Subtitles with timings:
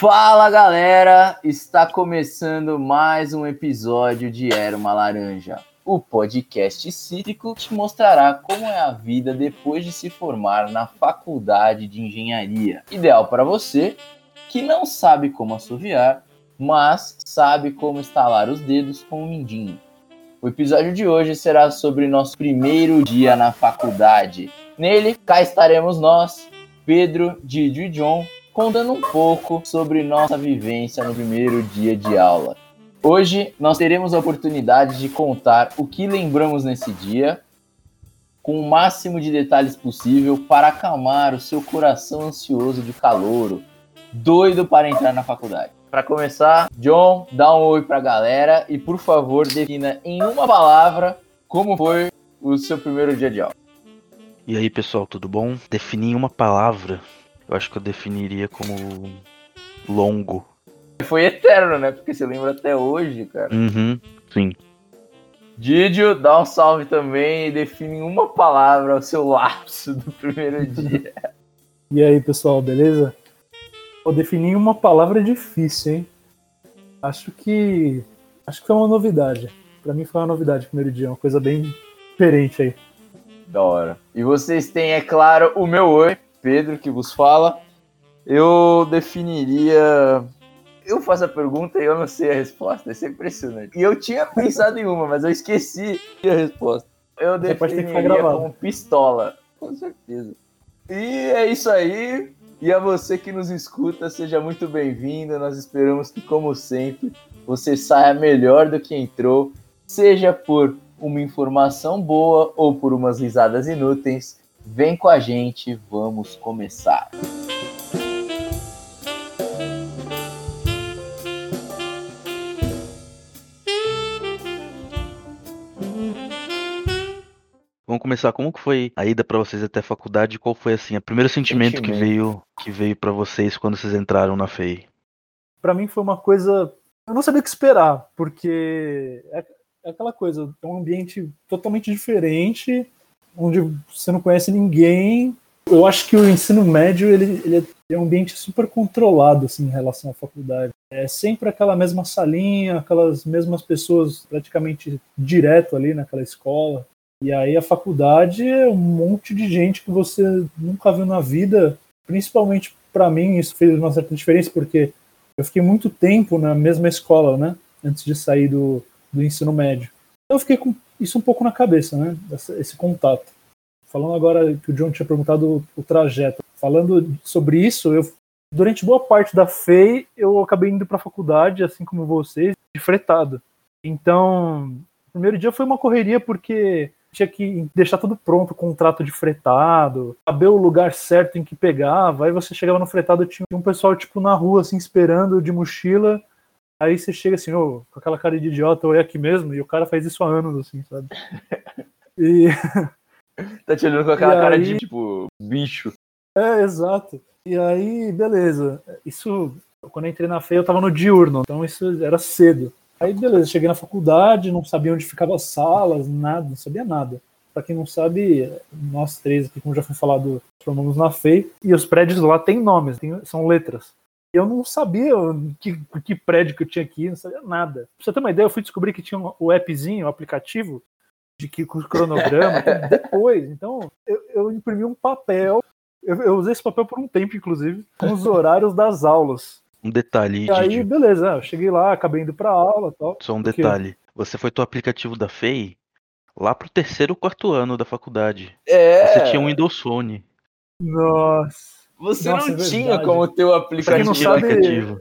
[0.00, 7.74] Fala galera, está começando mais um episódio de Era uma Laranja, o podcast cítrico que
[7.74, 12.82] mostrará como é a vida depois de se formar na faculdade de engenharia.
[12.90, 13.94] Ideal para você
[14.48, 16.24] que não sabe como assoviar,
[16.58, 19.78] mas sabe como estalar os dedos com o mindinho.
[20.40, 24.50] O episódio de hoje será sobre nosso primeiro dia na faculdade.
[24.78, 26.48] Nele, cá estaremos nós,
[26.86, 32.56] Pedro, Didi e John, contando um pouco sobre nossa vivência no primeiro dia de aula.
[33.02, 37.40] Hoje nós teremos a oportunidade de contar o que lembramos nesse dia,
[38.42, 43.62] com o máximo de detalhes possível para acalmar o seu coração ansioso de calouro,
[44.12, 45.72] doido para entrar na faculdade.
[45.90, 50.46] Para começar, John, dá um oi para a galera e, por favor, defina em uma
[50.46, 52.10] palavra como foi
[52.40, 53.54] o seu primeiro dia de aula.
[54.46, 55.56] E aí, pessoal, tudo bom?
[55.68, 57.00] Definir em uma palavra,
[57.50, 59.10] eu acho que eu definiria como
[59.88, 60.46] longo.
[61.02, 61.90] Foi eterno, né?
[61.90, 63.52] Porque você lembra até hoje, cara.
[63.52, 63.98] Uhum,
[64.32, 64.52] sim.
[65.58, 70.64] Didio, dá um salve também e define em uma palavra o seu lapso do primeiro
[70.66, 71.12] dia.
[71.92, 73.12] E aí, pessoal, beleza?
[74.04, 76.06] Vou definir uma palavra difícil, hein?
[77.02, 78.04] Acho que.
[78.46, 79.52] Acho que foi uma novidade.
[79.82, 81.74] Pra mim foi uma novidade o primeiro dia, uma coisa bem
[82.12, 82.74] diferente aí.
[83.48, 83.98] Da hora.
[84.14, 87.60] E vocês têm, é claro, o meu oi, Pedro, que vos fala.
[88.26, 90.24] Eu definiria.
[90.84, 93.78] Eu faço a pergunta e eu não sei a resposta, isso é impressionante.
[93.78, 96.88] E eu tinha pensado em uma, mas eu esqueci a resposta.
[97.18, 99.36] Eu ficar definiria como pistola.
[99.58, 100.34] Com certeza.
[100.88, 102.32] E é isso aí.
[102.62, 105.38] E a você que nos escuta, seja muito bem-vindo.
[105.38, 107.12] Nós esperamos que, como sempre,
[107.46, 109.52] você saia melhor do que entrou,
[109.86, 114.39] seja por uma informação boa ou por umas risadas inúteis.
[114.64, 117.10] Vem com a gente, vamos começar.
[127.86, 128.32] Vamos começar.
[128.32, 130.38] Como que foi a ida pra vocês até a faculdade?
[130.38, 132.00] Qual foi assim, o primeiro sentimento, que Sentimento.
[132.00, 134.86] veio que veio para vocês quando vocês entraram na FEI?
[135.60, 136.72] Pra mim foi uma coisa.
[137.06, 139.44] Eu não sabia o que esperar, porque é,
[139.84, 142.88] é aquela coisa, é um ambiente totalmente diferente,
[143.36, 143.60] onde
[143.92, 145.36] você não conhece ninguém.
[145.70, 149.70] Eu acho que o ensino médio ele, ele é um ambiente super controlado assim, em
[149.70, 150.72] relação à faculdade.
[150.92, 156.86] É sempre aquela mesma salinha, aquelas mesmas pessoas praticamente direto ali naquela escola.
[157.22, 160.22] E aí a faculdade é um monte de gente que você
[160.56, 161.78] nunca viu na vida.
[162.06, 164.92] Principalmente para mim isso fez uma certa diferença porque
[165.36, 167.56] eu fiquei muito tempo na mesma escola, né?
[167.84, 169.88] Antes de sair do, do ensino médio.
[170.24, 172.16] Então eu fiquei com isso um pouco na cabeça, né?
[172.58, 173.32] Esse contato.
[173.86, 176.42] Falando agora que o John tinha perguntado o, o trajeto.
[176.56, 178.02] Falando sobre isso, eu
[178.52, 182.80] durante boa parte da FEI eu acabei indo para a faculdade, assim como vocês, de
[182.80, 183.40] fretado.
[183.82, 184.76] Então,
[185.08, 190.16] o primeiro dia foi uma correria porque tinha que deixar tudo pronto, contrato de fretado,
[190.28, 192.26] saber o lugar certo em que pegava.
[192.26, 196.22] Aí você chegava no fretado, tinha um pessoal tipo na rua assim esperando de mochila.
[196.80, 199.60] Aí você chega assim, ô, com aquela cara de idiota, ou é aqui mesmo, e
[199.60, 201.08] o cara faz isso há anos, assim, sabe?
[202.18, 202.48] E
[203.64, 205.92] Tá te olhando com aquela E cara aí- de, tipo, bicho.
[206.36, 207.18] É, exato.
[207.46, 208.82] E aí, beleza.
[209.06, 209.54] Isso,
[209.90, 212.70] quando eu entrei na FEI, eu tava no diurno, então isso era cedo.
[212.98, 217.22] Aí, beleza, cheguei na faculdade, não sabia onde ficavam as salas, nada, não sabia nada.
[217.54, 221.72] Pra quem não sabe, nós três aqui, como já foi falado, formamos na FEI, e
[221.72, 223.92] os prédios lá têm nomes, têm- são letras.
[224.32, 225.12] Eu não sabia
[225.58, 227.88] que, que prédio que eu tinha aqui, não sabia nada.
[227.96, 230.82] Pra você ter uma ideia, eu fui descobrir que tinha o appzinho, o aplicativo,
[231.38, 233.50] de que com o cronograma, tudo depois.
[233.50, 235.62] Então, eu, eu imprimi um papel
[236.02, 239.62] eu, eu usei esse papel por um tempo, inclusive, com os horários das aulas.
[239.82, 243.18] Um detalhe, E aí, Didi, beleza, eu cheguei lá, acabei indo pra aula e tal.
[243.20, 243.96] só um detalhe.
[244.14, 245.76] Você foi do aplicativo da FEI
[246.36, 248.54] lá pro terceiro ou quarto ano da faculdade.
[248.66, 249.06] É.
[249.06, 250.24] Você tinha um Windows Phone.
[250.80, 251.79] Nossa.
[252.00, 254.04] Você Nossa, não é tinha como ter o aplicativo.
[254.06, 255.00] não Tinha sabe- aplicativo.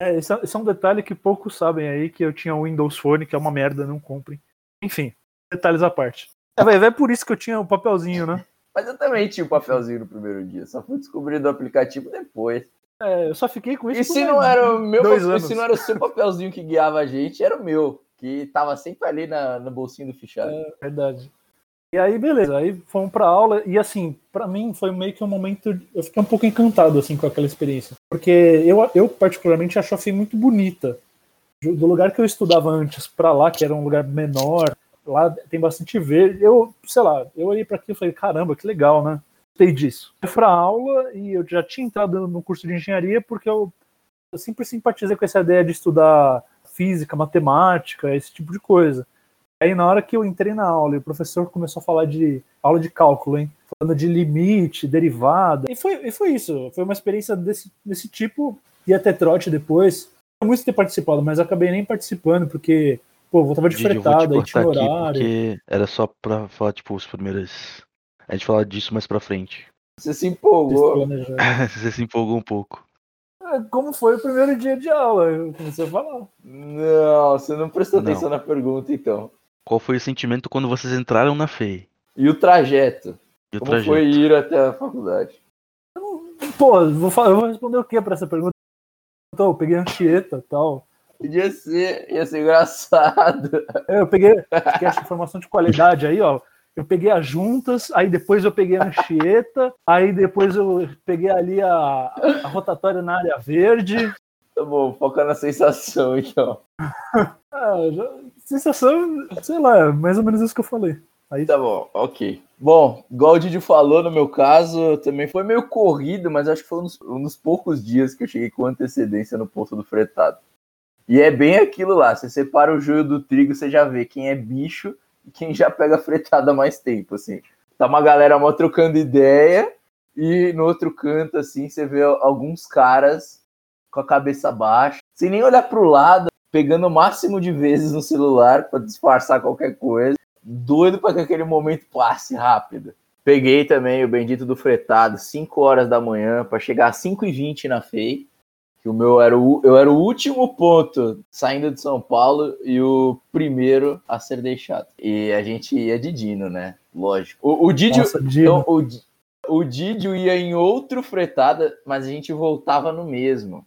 [0.00, 2.62] É, esse, é, esse é um detalhe que poucos sabem aí, que eu tinha o
[2.64, 4.40] Windows Phone, que é uma merda, não comprem.
[4.82, 5.12] Enfim,
[5.52, 6.30] detalhes à parte.
[6.58, 8.44] É, vai, é por isso que eu tinha o papelzinho, né?
[8.74, 10.66] Mas eu também tinha o papelzinho no primeiro dia.
[10.66, 12.64] Só fui descobrir do aplicativo depois.
[13.02, 15.64] É, eu só fiquei com isso E se não era o meu papel, se não
[15.64, 18.02] era o seu papelzinho que guiava a gente, era o meu.
[18.16, 20.50] Que tava sempre ali na, no bolsinho do fichado.
[20.80, 21.30] Verdade.
[21.94, 25.26] E aí, beleza, aí fomos pra aula, e assim, pra mim foi meio que um
[25.26, 25.70] momento.
[25.94, 27.96] Eu fiquei um pouco encantado, assim, com aquela experiência.
[28.10, 30.98] Porque eu, eu particularmente, acho a FEI muito bonita.
[31.62, 34.76] Do lugar que eu estudava antes pra lá, que era um lugar menor,
[35.06, 36.44] lá tem bastante verde.
[36.44, 39.20] Eu, sei lá, eu olhei pra aqui e falei, caramba, que legal, né?
[39.58, 40.14] gostei disso.
[40.22, 43.72] Eu fui pra aula e eu já tinha entrado no curso de engenharia porque eu,
[44.32, 49.04] eu sempre simpatizei com essa ideia de estudar física, matemática, esse tipo de coisa.
[49.60, 52.42] Aí na hora que eu entrei na aula e o professor começou a falar de
[52.62, 53.50] aula de cálculo, hein?
[53.78, 55.70] Falando de limite, derivada.
[55.70, 56.70] E foi, e foi isso.
[56.74, 58.58] Foi uma experiência desse, desse tipo.
[58.86, 60.10] E até trote depois.
[60.40, 63.00] Eu muito ter participado, mas acabei nem participando, porque,
[63.30, 65.20] pô, eu voltava de fretada, aí cortar tinha horário.
[65.20, 67.82] porque era só pra falar, tipo, os primeiros.
[68.28, 69.66] A gente falar disso mais pra frente.
[69.98, 71.06] Você se empolgou.
[71.74, 72.84] Você se empolgou um pouco.
[73.42, 75.24] É, Como foi o primeiro dia de aula?
[75.24, 76.28] Eu comecei a falar.
[76.44, 78.10] Não, você não prestou Não.
[78.10, 79.30] atenção na pergunta, então.
[79.68, 81.86] Qual foi o sentimento quando vocês entraram na FEI?
[82.16, 83.18] E o trajeto?
[83.52, 83.90] E o Como trajeto?
[83.90, 85.38] foi ir até a faculdade?
[86.56, 88.54] Pô, eu vou, falar, eu vou responder o que pra essa pergunta?
[89.34, 90.86] Então, eu peguei Anchieta e tal.
[91.18, 93.62] Podia ser, ia ser engraçado.
[93.86, 94.36] É, Eu peguei,
[94.78, 96.40] que essa informação de qualidade aí, ó.
[96.74, 101.60] Eu peguei as juntas, aí depois eu peguei a Anchieta, aí depois eu peguei ali
[101.60, 101.70] a,
[102.42, 104.10] a rotatória na área verde.
[104.54, 106.62] Tá bom, foca na sensação, então.
[107.50, 108.10] Ah, já-
[108.48, 110.96] sensação, sei lá, é mais ou menos isso que eu falei.
[111.30, 112.42] Aí Tá bom, ok.
[112.58, 116.68] Bom, igual o Didi falou, no meu caso, também foi meio corrido, mas acho que
[116.68, 119.84] foi um dos, um dos poucos dias que eu cheguei com antecedência no posto do
[119.84, 120.38] fretado.
[121.06, 124.30] E é bem aquilo lá, você separa o joio do trigo, você já vê quem
[124.30, 124.96] é bicho
[125.26, 127.42] e quem já pega fretada há mais tempo, assim.
[127.76, 129.70] Tá uma galera mó trocando ideia
[130.16, 133.42] e no outro canto, assim, você vê alguns caras
[133.90, 138.02] com a cabeça baixa, sem nem olhar pro lado, pegando o máximo de vezes no
[138.02, 140.18] celular pra disfarçar qualquer coisa
[140.48, 142.94] doido para que aquele momento passe rápido.
[143.22, 147.82] Peguei também o bendito do fretado, 5 horas da manhã, para chegar às 5h20 na
[147.82, 148.26] FEI.
[148.80, 152.80] Que o meu era o, eu era o último ponto saindo de São Paulo e
[152.80, 154.86] o primeiro a ser deixado.
[154.98, 156.76] E a gente ia de Dino, né?
[156.94, 157.46] Lógico.
[157.46, 158.60] O, o Didio, Nossa, Dino.
[158.60, 158.64] então,
[159.48, 163.66] o, o Didio ia em outro fretada, mas a gente voltava no mesmo.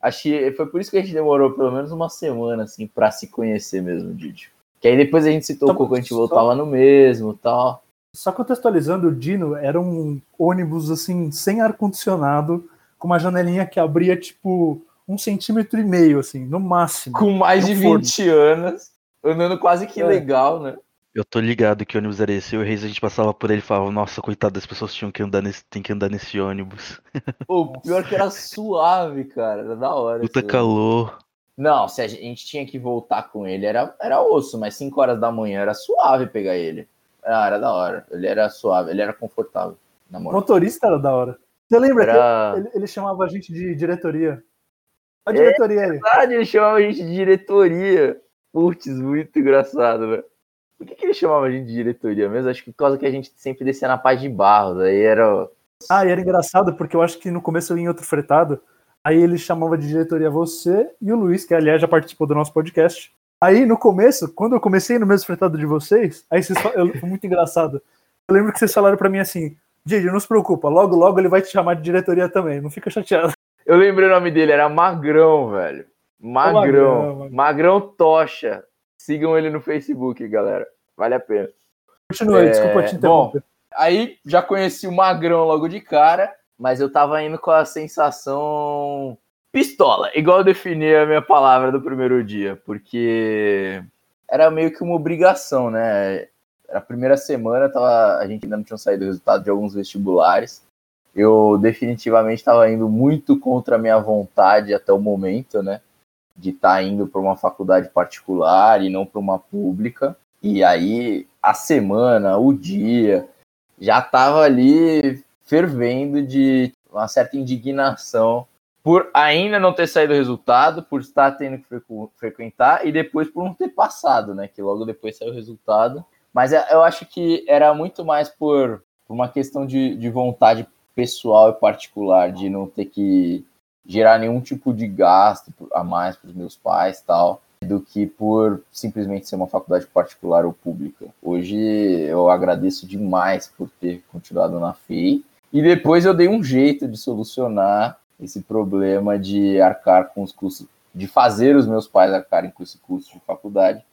[0.00, 3.10] Acho que foi por isso que a gente demorou pelo menos uma semana, assim, pra
[3.10, 4.48] se conhecer mesmo, Didio.
[4.80, 7.82] Que aí depois a gente se tocou que a gente Só- voltava no mesmo tal.
[8.16, 12.68] Só contextualizando, o Dino era um ônibus assim, sem ar-condicionado,
[12.98, 17.16] com uma janelinha que abria tipo um centímetro e meio, assim, no máximo.
[17.18, 17.98] Com mais de No forno.
[18.04, 18.90] 20 anos,
[19.22, 20.06] andando quase que É.
[20.06, 20.76] legal, né?
[21.14, 22.54] Eu tô ligado que ônibus era esse.
[22.54, 24.94] Eu e o Reis a gente passava por ele e falava, nossa, coitado das pessoas
[24.94, 27.00] tinham que andar nesse, tem que andar nesse ônibus.
[27.48, 29.62] O pior que era suave, cara.
[29.62, 30.20] Era da hora.
[30.20, 31.18] Puta calor.
[31.56, 35.20] Não, se a gente tinha que voltar com ele, era, era osso, mas 5 horas
[35.20, 36.88] da manhã era suave pegar ele.
[37.22, 38.06] Ah, era da hora.
[38.10, 39.76] Ele era suave, ele era confortável.
[40.08, 40.40] Na O moral.
[40.40, 41.38] motorista era da hora.
[41.68, 42.52] Você lembra Era.
[42.54, 44.42] que ele, ele chamava a gente de diretoria?
[45.26, 45.34] A É.
[45.34, 45.90] diretoria aí.
[45.90, 48.20] verdade, ele chamava a gente de diretoria.
[48.52, 50.24] Putz, muito engraçado, velho.
[50.80, 52.48] Por que, que ele chamava a gente de diretoria mesmo?
[52.48, 54.80] Acho que por causa que a gente sempre descia na paz de barro.
[54.80, 55.46] Aí era.
[55.90, 58.58] Ah, e era engraçado porque eu acho que no começo eu ia em outro fretado.
[59.04, 62.50] Aí ele chamava de diretoria você e o Luiz, que aliás já participou do nosso
[62.54, 63.12] podcast.
[63.42, 67.08] Aí no começo, quando eu comecei no mesmo fretado de vocês, aí vocês eu, foi
[67.10, 67.82] muito engraçado.
[68.26, 69.54] Eu lembro que vocês falaram pra mim assim:
[69.84, 72.88] Didi, não se preocupa, logo logo ele vai te chamar de diretoria também, não fica
[72.88, 73.34] chateado.
[73.66, 75.84] Eu lembrei o nome dele, era Magrão, velho.
[76.18, 76.54] Magrão.
[76.54, 77.30] Magrão, Magrão.
[77.30, 78.64] Magrão Tocha.
[79.10, 80.64] Sigam ele no Facebook, galera.
[80.96, 81.48] Vale a pena.
[82.08, 83.42] Continua É, desculpa te interromper.
[83.74, 89.18] Aí já conheci o Magrão logo de cara, mas eu tava indo com a sensação
[89.50, 93.82] pistola, igual eu defini a minha palavra do primeiro dia, porque
[94.28, 96.28] era meio que uma obrigação, né?
[96.68, 99.74] Era a primeira semana, tava, a gente ainda não tinha saído o resultado de alguns
[99.74, 100.64] vestibulares.
[101.12, 105.80] Eu definitivamente estava indo muito contra a minha vontade até o momento, né?
[106.36, 110.16] De estar indo para uma faculdade particular e não para uma pública.
[110.42, 113.28] E aí a semana, o dia,
[113.78, 118.46] já tava ali fervendo de uma certa indignação
[118.82, 123.28] por ainda não ter saído o resultado, por estar tendo que frequ- frequentar e depois
[123.28, 124.48] por não ter passado, né?
[124.48, 126.04] Que logo depois saiu o resultado.
[126.32, 130.66] Mas é- eu acho que era muito mais por, por uma questão de, de vontade
[130.94, 133.44] pessoal e particular, de não ter que
[133.86, 138.62] gerar nenhum tipo de gasto a mais para os meus pais tal do que por
[138.72, 141.06] simplesmente ser uma faculdade particular ou pública.
[141.22, 145.22] Hoje eu agradeço demais por ter continuado na FEI
[145.52, 150.66] e depois eu dei um jeito de solucionar esse problema de arcar com os custos,
[150.94, 153.84] de fazer os meus pais arcarem com esse custo de faculdade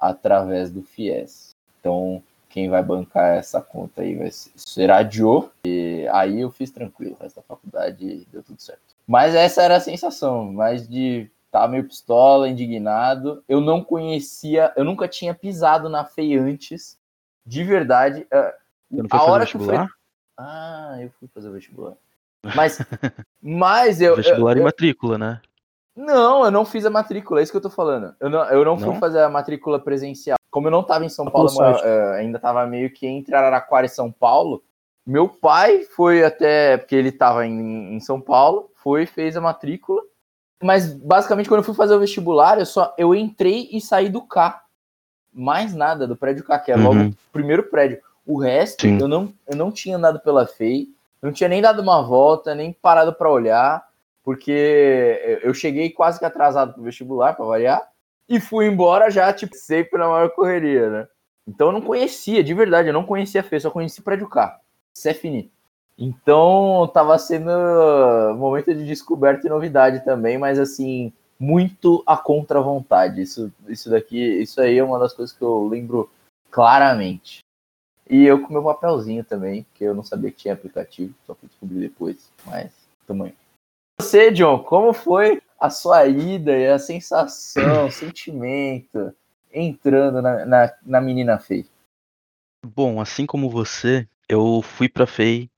[0.00, 1.54] através do FIES.
[1.78, 6.70] Então, quem vai bancar essa conta aí vai ser, será Joe, e aí eu fiz
[6.70, 8.82] tranquilo, o resto da faculdade deu tudo certo.
[9.08, 13.42] Mas essa era a sensação, mais de estar meio pistola, indignado.
[13.48, 16.98] Eu não conhecia, eu nunca tinha pisado na FEI antes,
[17.44, 18.26] de verdade.
[18.30, 19.88] foi A fazer hora que vestibular?
[20.38, 21.94] Ah, eu fui fazer o vestibular.
[22.54, 22.78] Mas,
[23.40, 24.14] mas eu.
[24.14, 25.40] Vestibular eu, e matrícula, né?
[25.96, 28.14] Não, eu não fiz a matrícula, é isso que eu tô falando.
[28.20, 28.92] Eu não, eu não, Não?
[28.92, 30.36] fui fazer a matrícula presencial.
[30.52, 31.50] Como eu não tava em São Tá Paulo,
[31.82, 34.62] eh, ainda tava meio que entre Araraquara e São Paulo.
[35.04, 40.02] Meu pai foi até, porque ele tava em, em São Paulo, foi, fez a matrícula.
[40.62, 44.20] Mas basicamente quando eu fui fazer o vestibular, eu só eu entrei e saí do
[44.22, 44.62] K.
[45.32, 47.08] Mais nada do prédio K, que é logo Uhum.
[47.08, 47.98] o primeiro prédio.
[48.26, 49.00] O resto, Sim.
[49.00, 50.86] eu não, eu não tinha andado pela FEI,
[51.22, 53.82] não tinha nem dado uma volta, nem parado para olhar,
[54.22, 57.88] porque eu cheguei quase que atrasado pro vestibular, para variar,
[58.32, 61.08] e fui embora já, tipo, sempre na maior correria, né?
[61.46, 64.02] Então eu não conhecia, de verdade, eu não conhecia a FEI, só conheci.
[64.94, 65.50] Isso é finito.
[65.98, 67.50] Então tava sendo
[68.38, 73.20] momento de descoberta e novidade também, mas assim, muito a contra vontade.
[73.20, 76.10] Isso, isso daqui, isso aí é uma das coisas que eu lembro
[76.50, 77.40] claramente.
[78.08, 81.48] E eu com meu papelzinho também, que eu não sabia que tinha aplicativo, só fui
[81.50, 82.30] descobrir depois.
[82.46, 82.72] Mas,
[83.06, 83.34] tamanho.
[84.00, 89.14] Você, John, como foi a sua ida e a sensação, o sentimento
[89.52, 91.64] entrando na, na, na menina feia?
[92.66, 95.48] Bom, assim como você, eu fui pra FEI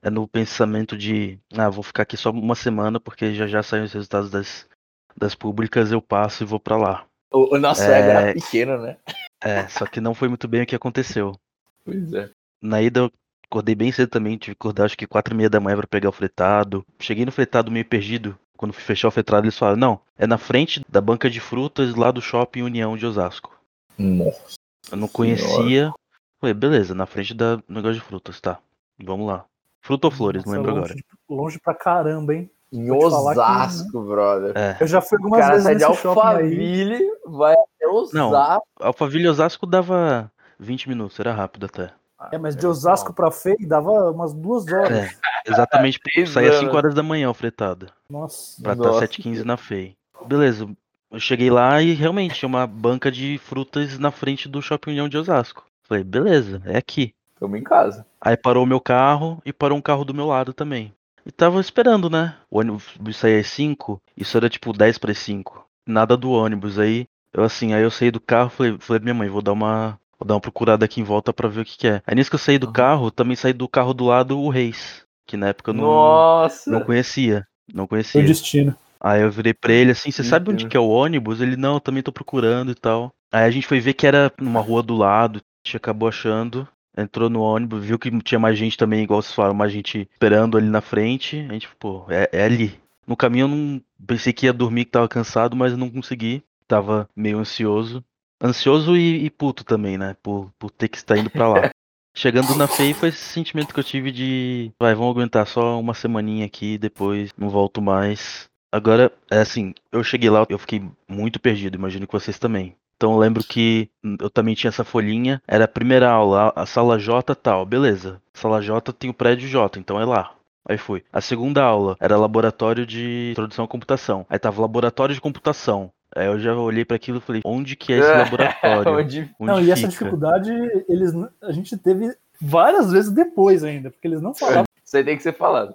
[0.00, 3.84] é, no pensamento de, ah, vou ficar aqui só uma semana porque já já saem
[3.84, 4.66] os resultados das,
[5.14, 7.06] das públicas, eu passo e vou pra lá.
[7.30, 7.98] O, o nosso É.
[7.98, 8.96] ego era pequeno, né?
[9.44, 11.36] É, só que não foi muito bem o que aconteceu.
[11.84, 12.30] Pois é.
[12.62, 13.12] Na ida eu
[13.44, 15.86] acordei bem cedo também, tive que acordar acho que quatro e meia da manhã pra
[15.86, 16.86] pegar o fretado.
[17.00, 18.38] Cheguei no fretado meio perdido.
[18.62, 21.96] Quando fui fechar o fretado, eles falaram, não, é na frente da banca de frutas
[21.96, 23.52] lá do shopping União de Osasco.
[23.98, 24.54] Nossa.
[24.88, 25.92] Eu não conhecia.
[26.40, 28.60] Falei, beleza, na frente da do negócio de frutas, tá.
[29.02, 29.44] Vamos lá.
[29.80, 31.42] Fruta ou flores, não Nossa, lembro longe, agora.
[31.42, 32.48] Longe pra caramba, hein?
[32.72, 34.52] Em falar que- Osasco, brother.
[34.56, 34.76] É.
[34.78, 36.26] Eu já fui O algumas cara vezes sai de nesse shopping aí.
[36.28, 38.64] Alphaville, vai até Osasco.
[38.78, 41.92] Alphaville e Osasco dava 20 minutos, era rápido até.
[42.30, 44.90] É, mas de Osasco pra Fei dava umas duas horas.
[44.92, 45.10] É,
[45.46, 46.60] exatamente, Três saía anos.
[46.60, 47.86] 5 horas da manhã o fretado.
[48.08, 48.62] Nossa.
[48.62, 49.04] Pra Nossa.
[49.04, 49.96] estar 7h15 na FEI.
[50.26, 50.68] Beleza,
[51.10, 55.08] eu cheguei lá e realmente tinha uma banca de frutas na frente do Shopping União
[55.08, 55.64] de Osasco.
[55.82, 57.14] Falei, beleza, é aqui.
[57.38, 58.06] Tamo em casa.
[58.20, 60.92] Aí parou o meu carro e parou um carro do meu lado também.
[61.26, 62.34] E tava esperando, né?
[62.50, 65.66] O ônibus saía às 5, isso era tipo 10 para 5.
[65.86, 66.78] Nada do ônibus.
[66.78, 69.98] Aí eu assim, aí eu saí do carro falei, falei minha mãe, vou dar uma.
[70.22, 72.00] Vou dar uma procurada aqui em volta pra ver o que, que é.
[72.06, 72.72] Aí nisso que eu saí do Uhum.
[72.72, 75.02] carro, também saí do carro do lado o Reis.
[75.26, 76.70] Que na época eu não, Nossa.
[76.70, 77.46] não conhecia.
[77.72, 78.20] Não conhecia.
[78.20, 78.74] o destino.
[79.00, 81.40] Aí eu virei pra ele assim, você sabe onde que é o ônibus?
[81.40, 83.12] Ele, não, eu também tô procurando e tal.
[83.32, 86.68] Aí a gente foi ver que era numa rua do lado, a gente acabou achando,
[86.96, 90.56] entrou no ônibus, viu que tinha mais gente também, igual vocês falaram, mais gente esperando
[90.56, 91.44] ali na frente.
[91.48, 92.78] A gente, pô, é, é ali.
[93.04, 96.44] No caminho eu não pensei que ia dormir, que tava cansado, mas eu não consegui.
[96.68, 98.04] Tava meio ansioso.
[98.42, 100.16] Ansioso e, e puto também, né?
[100.22, 101.70] Por, por ter que estar indo pra lá.
[102.14, 104.70] Chegando na FEI foi esse sentimento que eu tive de.
[104.78, 108.50] Vai, vamos aguentar só uma semaninha aqui, depois não volto mais.
[108.70, 112.76] Agora, é assim, eu cheguei lá, eu fiquei muito perdido, imagino que vocês também.
[112.96, 116.98] Então eu lembro que eu também tinha essa folhinha, era a primeira aula, a sala
[116.98, 118.20] J tal, beleza.
[118.32, 120.34] Sala J tem o prédio J, então é lá.
[120.68, 121.02] Aí fui.
[121.12, 124.24] A segunda aula era laboratório de introdução à computação.
[124.28, 125.90] Aí tava laboratório de computação.
[126.14, 128.92] Aí eu já olhei pra aquilo e falei, onde que é esse laboratório?
[128.92, 129.30] Onde...
[129.38, 129.88] Onde Não, e essa fica?
[129.88, 130.52] dificuldade
[130.88, 134.64] eles, a gente teve várias vezes depois ainda, porque eles não falavam.
[134.84, 135.74] Isso aí tem que ser falado.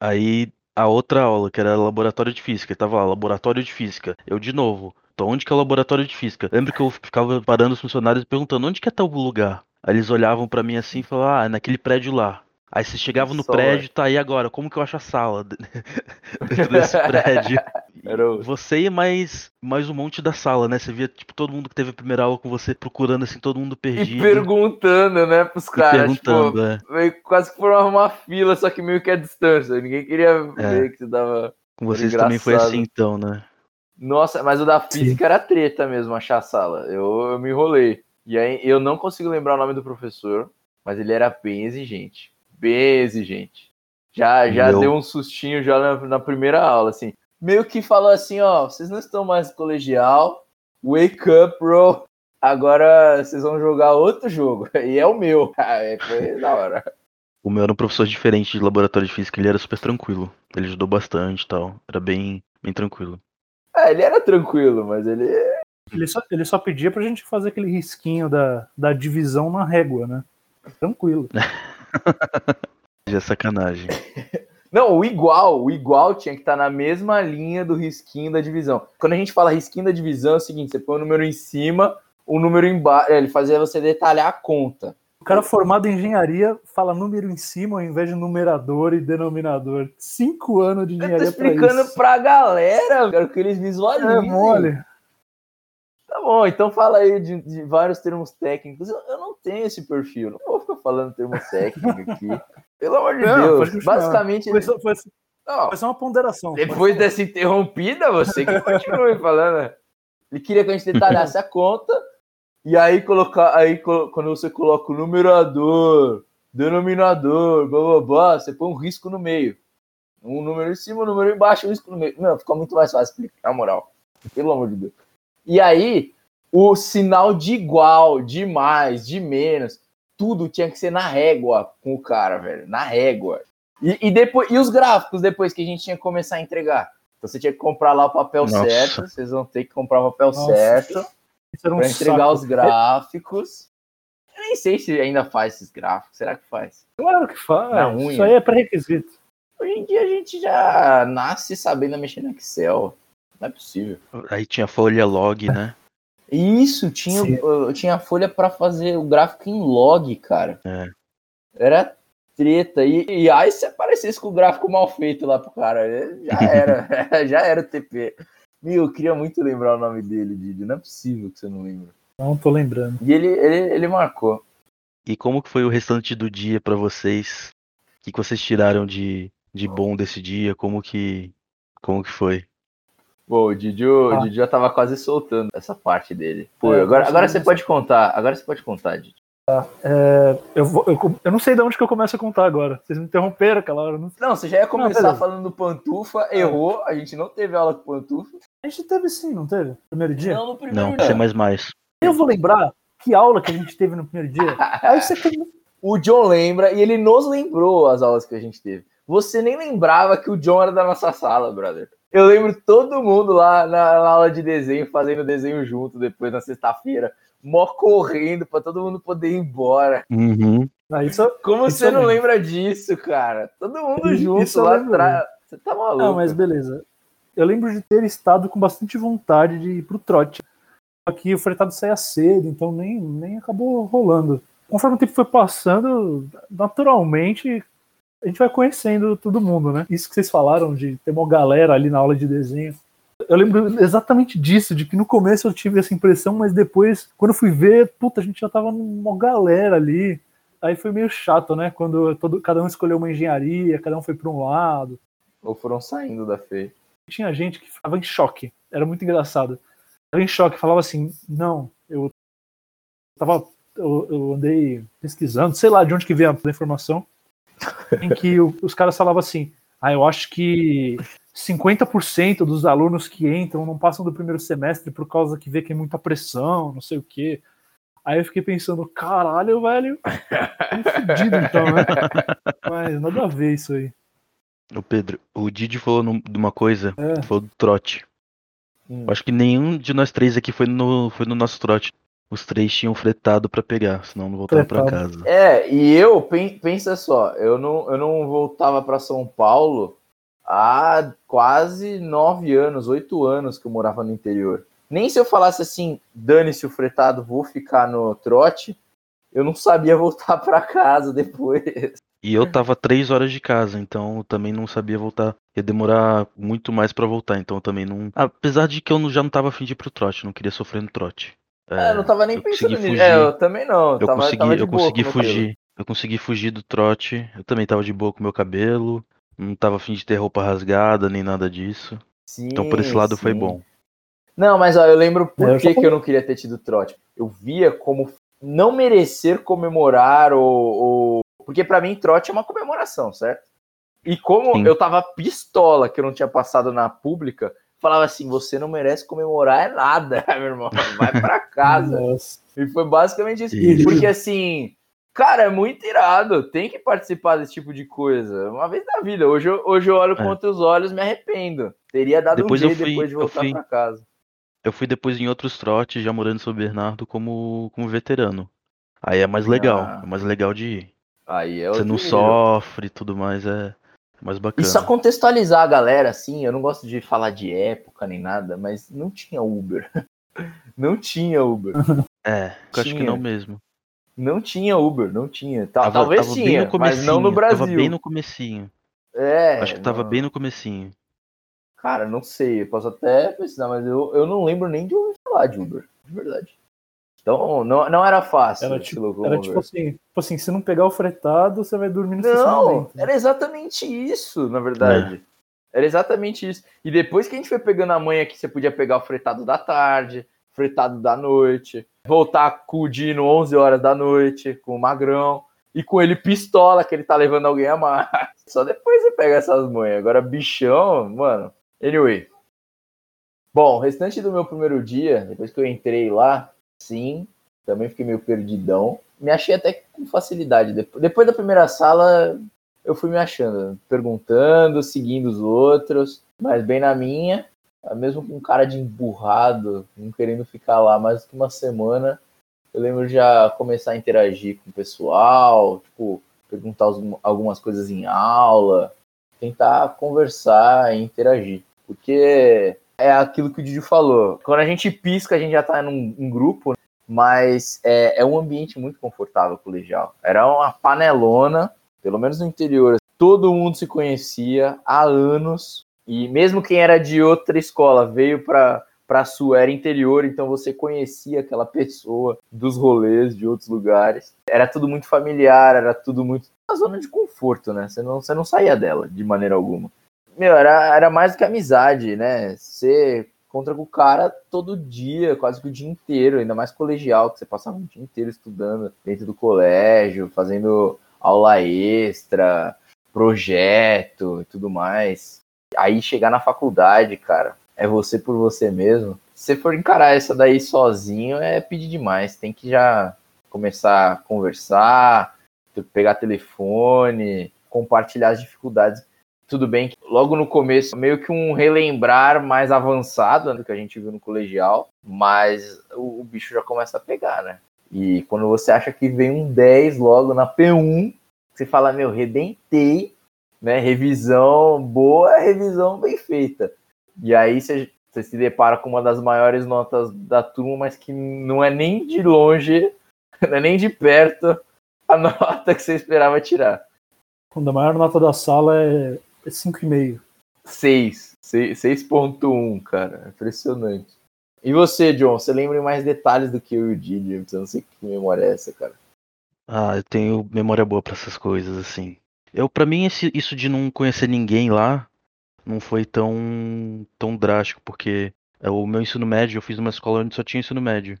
[0.00, 4.16] Aí a outra aula, que era laboratório de física, tava lá, laboratório de física.
[4.26, 6.48] Eu de novo, então onde que é o laboratório de física?
[6.52, 9.64] Lembro que eu ficava parando os funcionários e perguntando onde que é tal lugar.
[9.82, 12.42] Aí eles olhavam pra mim assim e falavam, ah, é naquele prédio lá.
[12.70, 15.42] Aí você chegava no Só prédio, tá aí agora, como que eu acho a sala
[16.48, 17.58] dentro desse prédio?
[18.04, 20.78] Era o- Você e mais, mais um monte da sala, né?
[20.78, 23.58] Você via, tipo, todo mundo que teve a primeira aula com você procurando, assim, todo
[23.58, 24.22] mundo E perdido.
[24.22, 26.12] perguntando, né, pros e caras.
[26.12, 26.78] Tipo, perguntando, é.
[26.90, 29.80] meio- quase que formava uma fila, só que meio que a distância.
[29.80, 30.68] Ninguém queria É.
[30.68, 31.54] ver que você dava.
[31.76, 33.42] Com vocês também foi assim, então, né?
[33.96, 36.86] Nossa, mas o da física era treta mesmo, achar a sala.
[36.86, 38.02] Eu, eu me enrolei.
[38.26, 40.50] E aí eu não consigo lembrar o nome do professor,
[40.84, 42.32] mas ele era bem exigente.
[42.58, 43.70] Bem exigente.
[44.12, 44.80] Já, já Meu.
[44.80, 47.12] deu um sustinho já na, na primeira aula, assim.
[47.40, 50.44] Meio que falou assim, ó, vocês não estão mais no colegial.
[50.82, 52.04] Wake up, bro.
[52.40, 54.68] Agora vocês vão jogar outro jogo.
[54.74, 55.52] E é o meu.
[55.56, 56.92] Aí foi da hora.
[57.42, 60.32] O meu era um professor diferente de laboratório de física, ele era super tranquilo.
[60.56, 61.80] Ele ajudou bastante e tal.
[61.88, 63.20] Era bem, bem tranquilo.
[63.76, 65.28] É, ele era tranquilo, mas ele.
[65.92, 70.06] Ele só, ele só pedia pra gente fazer aquele risquinho da, da divisão na régua,
[70.06, 70.24] né?
[70.80, 71.28] Tranquilo.
[73.08, 73.88] Já é sacanagem.
[74.70, 78.86] Não, o igual, o igual tinha que estar na mesma linha do risquinho da divisão.
[78.98, 81.32] Quando a gente fala risquinho da divisão, é o seguinte: você põe o número em
[81.32, 83.10] cima, o número embaixo.
[83.10, 84.94] Ele fazia você detalhar a conta.
[85.20, 89.90] O cara formado em engenharia fala número em cima ao invés de numerador e denominador.
[89.98, 91.94] Cinco anos de Eu tô engenharia pra explicando isso.
[91.94, 94.16] pra galera, quero que eles visualizem.
[94.16, 94.78] É mole.
[96.06, 98.88] Tá bom, então fala aí de, de vários termos técnicos.
[98.88, 102.28] Eu, eu não tenho esse perfil, não vou falando termo técnico aqui.
[102.78, 103.84] Pelo amor de Não, Deus.
[103.84, 104.94] Basicamente, Foi só, foi,
[105.46, 106.54] não, foi só uma ponderação.
[106.54, 109.70] depois dessa interrompida, você que continue falando.
[110.32, 111.92] Ele queria que a gente detalhasse a conta
[112.64, 118.70] e aí colocar, aí quando você coloca o numerador, denominador, blá blá blá, você põe
[118.70, 119.56] um risco no meio.
[120.22, 122.14] Um número em cima, um número embaixo, um risco no meio.
[122.18, 123.92] Não, fica muito mais fácil explicar, na moral.
[124.34, 124.92] Pelo amor de Deus.
[125.46, 126.12] E aí,
[126.52, 129.80] o sinal de igual, de mais, de menos,
[130.18, 132.66] tudo tinha que ser na régua com o cara, velho.
[132.68, 133.40] Na régua.
[133.80, 136.90] E, e depois, e os gráficos depois que a gente tinha que começar a entregar?
[137.16, 138.68] Então você tinha que comprar lá o papel Nossa.
[138.68, 141.06] certo, vocês vão ter que comprar o papel Nossa, certo
[141.64, 142.32] um para entregar saco.
[142.32, 143.68] os gráficos.
[144.36, 146.16] Eu nem sei se ainda faz esses gráficos.
[146.16, 146.86] Será que faz?
[146.96, 147.70] Claro que faz.
[147.70, 148.12] Na unha.
[148.12, 149.12] Isso aí é pré-requisito.
[149.58, 152.96] Hoje em dia a gente já nasce sabendo mexer no Excel.
[153.40, 153.98] Não é possível.
[154.30, 155.74] Aí tinha folha log, né?
[156.30, 157.38] Isso, tinha, Sim.
[157.72, 160.60] tinha folha para fazer o gráfico em log, cara.
[160.64, 160.90] É.
[161.56, 161.96] Era
[162.36, 162.84] treta.
[162.84, 166.40] E, e aí se aparecesse com o gráfico mal feito lá pro cara, eh, já
[166.40, 166.88] era.
[167.26, 168.14] já era o TP.
[168.62, 170.64] Meu, eu queria muito lembrar o nome dele, Didi.
[170.64, 171.88] Não é possível que você não lembra.
[172.18, 172.98] Não tô lembrando.
[173.02, 174.44] E ele, ele, ele marcou.
[175.06, 177.50] E como que foi o restante do dia pra vocês?
[178.00, 180.54] O que, que vocês tiraram de, de bom desse dia?
[180.54, 181.32] Como que,
[181.80, 182.44] como que foi?
[183.28, 184.16] Bom, o Didi, o Ah.
[184.20, 186.48] Didi já tava quase soltando essa parte dele.
[186.58, 188.12] Pô, É, agora, agora você pode contar.
[188.16, 189.14] Agora você pode contar, Didi.
[190.54, 192.80] Eu, vou- eu, eu não sei de onde que eu começo a contar agora.
[192.84, 193.98] Vocês me interromperam aquela hora.
[193.98, 194.10] Não...
[194.20, 195.18] Não, você já ia começar beleza.
[195.18, 196.82] falando do Pantufa, errou.
[196.84, 198.36] A gente não teve aula com Pantufa.
[198.62, 199.74] A gente teve sim, não teve?
[199.88, 200.34] Primeiro dia?
[200.34, 201.06] Não, no primeiro Não, dia.
[201.06, 201.70] ser mais mais.
[202.02, 204.54] Eu vou lembrar que aula que a gente teve no primeiro dia.
[204.82, 205.14] Aí você
[205.80, 208.84] O John lembra e ele nos lembrou as aulas que a gente teve.
[209.06, 211.88] Você nem lembrava que o John era da nossa sala, brother.
[212.10, 216.40] Eu lembro todo mundo lá na, na aula de desenho, fazendo desenho junto depois na
[216.40, 220.04] sexta-feira, mó correndo pra todo mundo poder ir embora.
[220.10, 220.68] Uhum.
[220.90, 222.28] Ah, isso, Como Isso você não lembro.
[222.28, 223.50] lembra disso, cara?
[223.60, 225.24] Todo mundo Isso junto eu lá atrás.
[225.46, 225.98] Você tá maluco?
[225.98, 226.84] Não, mas beleza.
[227.36, 230.42] Eu lembro de ter estado com bastante vontade de ir pro trote.
[231.06, 234.42] Só que o fretado saía cedo, então nem, nem acabou rolando.
[234.68, 237.62] Conforme o tempo foi passando, naturalmente
[238.22, 239.86] a gente vai conhecendo todo mundo, né?
[239.88, 242.74] Isso que vocês falaram de ter uma galera ali na aula de desenho.
[243.28, 247.30] Eu lembro exatamente disso, de que no começo eu tive essa impressão, mas depois, quando
[247.30, 250.20] eu fui ver, puta, a gente já tava numa galera ali.
[250.60, 251.70] Aí foi meio chato, né?
[251.70, 254.98] Quando todo, cada um escolheu uma engenharia, cada um foi para um lado
[255.42, 256.72] Ou foram saindo da FEI.
[257.08, 258.52] tinha gente que ficava em choque.
[258.70, 259.58] Era muito engraçado.
[260.12, 262.10] Era em choque, falava assim, não, eu
[263.18, 263.44] tava.
[263.76, 267.06] Eu, eu andei pesquisando, sei lá de onde que veio a informação,
[268.02, 270.96] em que o- os caras falavam assim, ah, eu acho que
[271.34, 275.72] 50% dos alunos que entram não passam do primeiro semestre por causa que vê que
[275.72, 277.40] é muita pressão, não sei o quê.
[278.04, 281.84] Aí eu fiquei pensando, caralho, velho, tô fudido então, né?
[282.68, 283.92] Mas nada a ver isso aí.
[284.74, 287.22] O Pedro, o Didi falou num- de uma coisa, É.
[287.22, 288.04] falou do trote.
[288.88, 289.04] Hum.
[289.08, 291.92] Acho que nenhum de nós três aqui foi no, foi no nosso trote.
[292.30, 295.00] Os três tinham fretado pra pegar, senão não voltavam pra Fretado.
[295.18, 295.24] casa.
[295.26, 299.96] É, e eu, pen- pensa só, eu não, eu não voltava para São Paulo
[300.44, 304.66] há quase nove anos, oito anos que eu morava no interior.
[304.90, 308.76] Nem se eu falasse assim, dane-se o fretado, vou ficar no trote,
[309.32, 311.98] eu não sabia voltar para casa depois.
[312.22, 315.36] E eu tava três horas de casa, então eu também não sabia voltar.
[315.56, 318.10] Ia demorar muito mais pra voltar, então eu também não.
[318.14, 320.82] Apesar de que eu já não tava afim de ir pro trote, não queria sofrer
[320.82, 321.37] no trote.
[321.70, 323.02] É, eu não tava nem pensando nisso.
[323.02, 323.92] É, eu também não.
[323.92, 325.34] Eu tava, consegui, tava de eu boa consegui com o meu cabelo.
[325.34, 325.58] fugir.
[325.78, 327.30] Eu consegui fugir do trote.
[327.36, 329.04] Eu também tava de boa com meu cabelo.
[329.36, 331.98] Não tava afim de ter roupa rasgada, nem nada disso.
[332.26, 333.38] Sim, Então por esse lado foi sim.
[333.38, 333.60] bom.
[334.36, 336.58] Não, mas ó, eu lembro por eu que, só- que eu não queria ter tido
[336.58, 336.96] trote.
[337.16, 340.42] Eu via como não merecer comemorar ou.
[340.44, 343.48] ou- Porque pra mim, trote é uma comemoração, certo?
[344.04, 344.66] E como Sim.
[344.66, 349.06] eu tava pistola que eu não tinha passado na pública, falava assim: você não merece
[349.06, 350.70] comemorar é nada, meu irmão.
[350.96, 351.98] Vai pra casa.
[352.56, 353.56] E foi basicamente isso.
[353.56, 353.84] Isso.
[353.84, 354.74] Porque assim,
[355.14, 356.42] cara, é muito irado.
[356.50, 358.50] Tem que participar desse tipo de coisa.
[358.50, 359.26] Uma vez na vida.
[359.28, 360.28] Hoje eu, hoje eu olho com É.
[360.28, 361.72] outros olhos me arrependo.
[361.90, 364.02] Teria dado Depois um eu jeito fui- depois de eu voltar fui- pra casa.
[364.64, 368.50] Eu fui depois em outros trotes, já morando em São Bernardo, como, como veterano.
[369.00, 369.78] Aí é mais legal.
[369.78, 370.00] Ah.
[370.02, 370.94] É mais legal de ir.
[371.26, 372.10] Aí é Você não nível.
[372.10, 373.74] sofre e tudo mais, é
[374.22, 374.66] mais E bacana.
[374.68, 378.90] só contextualizar a galera, assim, eu não gosto de falar de época nem nada, mas
[378.90, 379.90] não tinha Uber.
[380.76, 381.74] Não tinha Uber.
[382.24, 383.60] É, eu acho que não mesmo.
[384.16, 385.66] Não tinha Uber, não tinha.
[385.66, 387.58] Ta- Tava- Talvez tava tinha, mas não no Brasil.
[387.58, 388.70] Tava bem no comecinho.
[389.12, 390.92] É, Acho que tava não- bem no comecinho.
[391.76, 395.14] Cara, não sei, eu posso até pesquisar, mas eu, eu não lembro nem de ouvir
[395.24, 396.57] falar de Uber, de verdade.
[397.20, 400.86] Então, não, não era fácil Era tipo, era tipo assim, tipo assim, se não pegar
[400.86, 403.02] o fretado, você vai dormir no Não, né?
[403.02, 405.22] era exatamente isso, na verdade.
[405.72, 406.64] Era exatamente isso.
[406.84, 409.44] E depois que a gente foi pegando a manha que você podia pegar o fretado
[409.44, 414.80] da tarde, fretado da noite, voltar com o Dino 11 horas da noite, com o
[414.80, 418.08] Magrão, e com ele pistola, que ele tá levando alguém a mais.
[418.46, 419.98] Só depois você pega essas manhas.
[419.98, 421.52] Agora, bichão, mano.
[421.82, 422.26] Anyway.
[423.52, 426.52] Bom, o restante do meu primeiro dia, depois que eu entrei lá,
[426.88, 427.26] sim,
[427.66, 428.98] também fiquei meio perdidão.
[429.20, 430.72] Me achei até com facilidade.
[430.72, 432.40] Depo- Depois da primeira sala,
[432.84, 437.46] eu fui me achando, perguntando, seguindo os outros, mas bem na minha,
[437.96, 442.20] mesmo com cara de emburrado, não querendo ficar lá mais do que uma semana,
[442.72, 446.86] eu lembro já começar a interagir com o pessoal, tipo, perguntar
[447.22, 448.94] algumas coisas em aula,
[449.40, 451.62] tentar conversar e interagir.
[451.86, 454.38] Porque é aquilo que o Didi falou.
[454.44, 456.74] Quando a gente pisca, a gente já tá num, em grupo,
[457.08, 460.14] mas é, é um ambiente muito confortável colegial.
[460.22, 462.98] Era uma panelona, pelo menos no interior.
[463.16, 468.84] Todo mundo se conhecia há anos, e mesmo quem era de outra escola veio para
[469.08, 474.34] para sua era interior, então você conhecia aquela pessoa dos rolês de outros lugares.
[474.46, 477.88] Era tudo muito familiar, era tudo muito uma zona de conforto, né?
[477.88, 479.90] Você não, você não saía dela de maneira alguma.
[480.36, 482.54] Meu, era, era mais do que amizade, né?
[482.56, 483.26] Você
[483.58, 487.38] encontra com o cara todo dia, quase que o dia inteiro, ainda mais colegial, que
[487.38, 492.76] você passava o dia inteiro estudando dentro do colégio, fazendo aula extra,
[493.12, 495.42] projeto e tudo mais.
[495.76, 499.18] Aí chegar na faculdade, cara, é você por você mesmo.
[499.34, 502.36] Se for encarar essa daí sozinho, é pedir demais.
[502.36, 503.16] Tem que já
[503.50, 505.36] começar a conversar,
[505.92, 509.04] pegar telefone, compartilhar as dificuldades.
[509.48, 513.76] Tudo bem que logo no começo, meio que um relembrar mais avançado do que a
[513.76, 517.58] gente viu no colegial, mas o, o bicho já começa a pegar, né?
[517.90, 521.14] E quando você acha que vem um 10 logo na P1,
[521.54, 523.14] você fala, meu, rebentei,
[523.60, 523.78] né?
[523.78, 526.70] Revisão boa, revisão bem feita.
[527.22, 531.10] E aí você, você se depara com uma das maiores notas da turma, mas que
[531.10, 532.92] não é nem de longe,
[533.48, 534.60] não é nem de perto
[535.08, 536.82] a nota que você esperava tirar.
[537.48, 540.20] Quando a maior nota da sala é é 5,5.
[540.64, 541.36] 6.
[541.40, 543.28] 6.1, cara.
[543.28, 544.16] Impressionante.
[544.62, 545.38] E você, John?
[545.38, 547.32] Você lembra em mais detalhes do que eu e o Didi?
[547.52, 548.92] Eu não sei que memória é essa, cara.
[549.66, 552.16] Ah, eu tenho memória boa pra essas coisas, assim.
[552.52, 555.06] Eu, para mim, esse- isso de não conhecer ninguém lá
[555.64, 560.20] não foi tão, tão drástico, porque é, o meu ensino médio, eu fiz numa escola
[560.20, 561.18] onde só tinha ensino médio.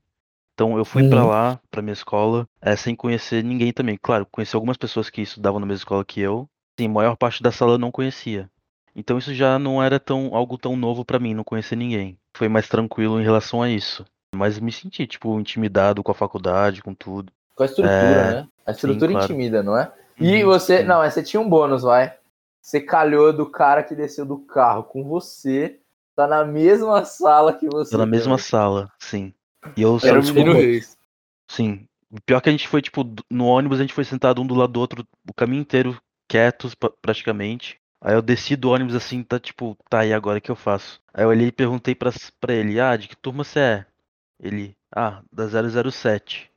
[0.54, 1.28] Então eu fui pra Uhum.
[1.28, 3.96] lá, pra minha escola, é, sem conhecer ninguém também.
[4.00, 6.48] Claro, conheci algumas pessoas que estudavam na mesma escola que eu.
[6.78, 8.48] Sim, a maior parte da sala eu não conhecia.
[8.94, 12.16] Então isso já não era tão algo tão novo pra mim, não conhecer ninguém.
[12.36, 14.04] Foi mais tranquilo em relação a isso.
[14.34, 17.32] Mas me senti, tipo, intimidado com a faculdade, com tudo.
[17.56, 18.48] Com a estrutura, É, né?
[18.66, 19.24] A estrutura claro.
[19.24, 19.90] intimida, não é?
[20.20, 20.78] E Uhum, você.
[20.78, 20.84] sim.
[20.84, 22.14] Não, mas você tinha um bônus, vai.
[22.60, 25.80] Você calhou do cara que desceu do carro com você,
[26.14, 27.92] tá na mesma sala que você.
[27.92, 29.32] Tô na mesma sala, sim.
[29.76, 30.96] E eu Era o só menino Reis.
[31.48, 31.86] Sim.
[32.24, 34.72] Pior que a gente foi, tipo, no ônibus, a gente foi sentado um do lado
[34.72, 37.78] do outro o caminho inteiro, quietos pra- praticamente.
[38.00, 41.00] Aí eu desci do ônibus assim, tá tipo, tá, e agora o que eu faço?
[41.12, 43.86] Aí eu olhei e perguntei pra, pra ele, ah, de que turma você é?
[44.40, 45.48] Ele, ah, da
[45.90, 46.48] 007.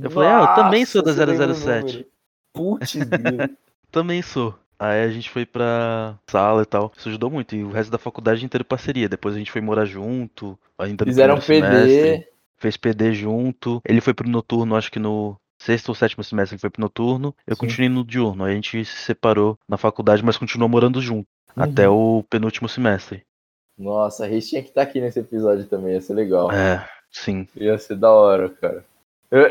[0.00, 1.86] Eu falei, ah, eu também sou da Nossa, você lembra o 007.
[1.86, 2.06] número.
[2.52, 2.92] Putz.
[3.90, 4.56] Também sou.
[4.78, 6.92] Aí a gente foi pra sala e tal.
[6.96, 7.56] Isso ajudou muito.
[7.56, 9.08] E o resto da faculdade inteiro parceria.
[9.08, 11.42] Depois a gente foi morar junto, ainda Fizeram PD.
[11.66, 12.28] semestre.
[12.58, 13.80] Fez PD junto.
[13.84, 17.34] Ele foi pro noturno, acho que no sexto ou sétimo semestre ele foi pro noturno.
[17.46, 17.60] Eu Sim.
[17.60, 18.44] continuei no diurno.
[18.44, 21.26] Aí a gente se separou na faculdade, mas continuou morando junto.
[21.56, 21.62] Uhum.
[21.64, 23.22] Até o penúltimo semestre.
[23.76, 26.50] Nossa, a Reis tinha que estar aqui nesse episódio também, ia ser legal.
[26.50, 27.46] É, sim.
[27.56, 28.84] Ia ser da hora, cara.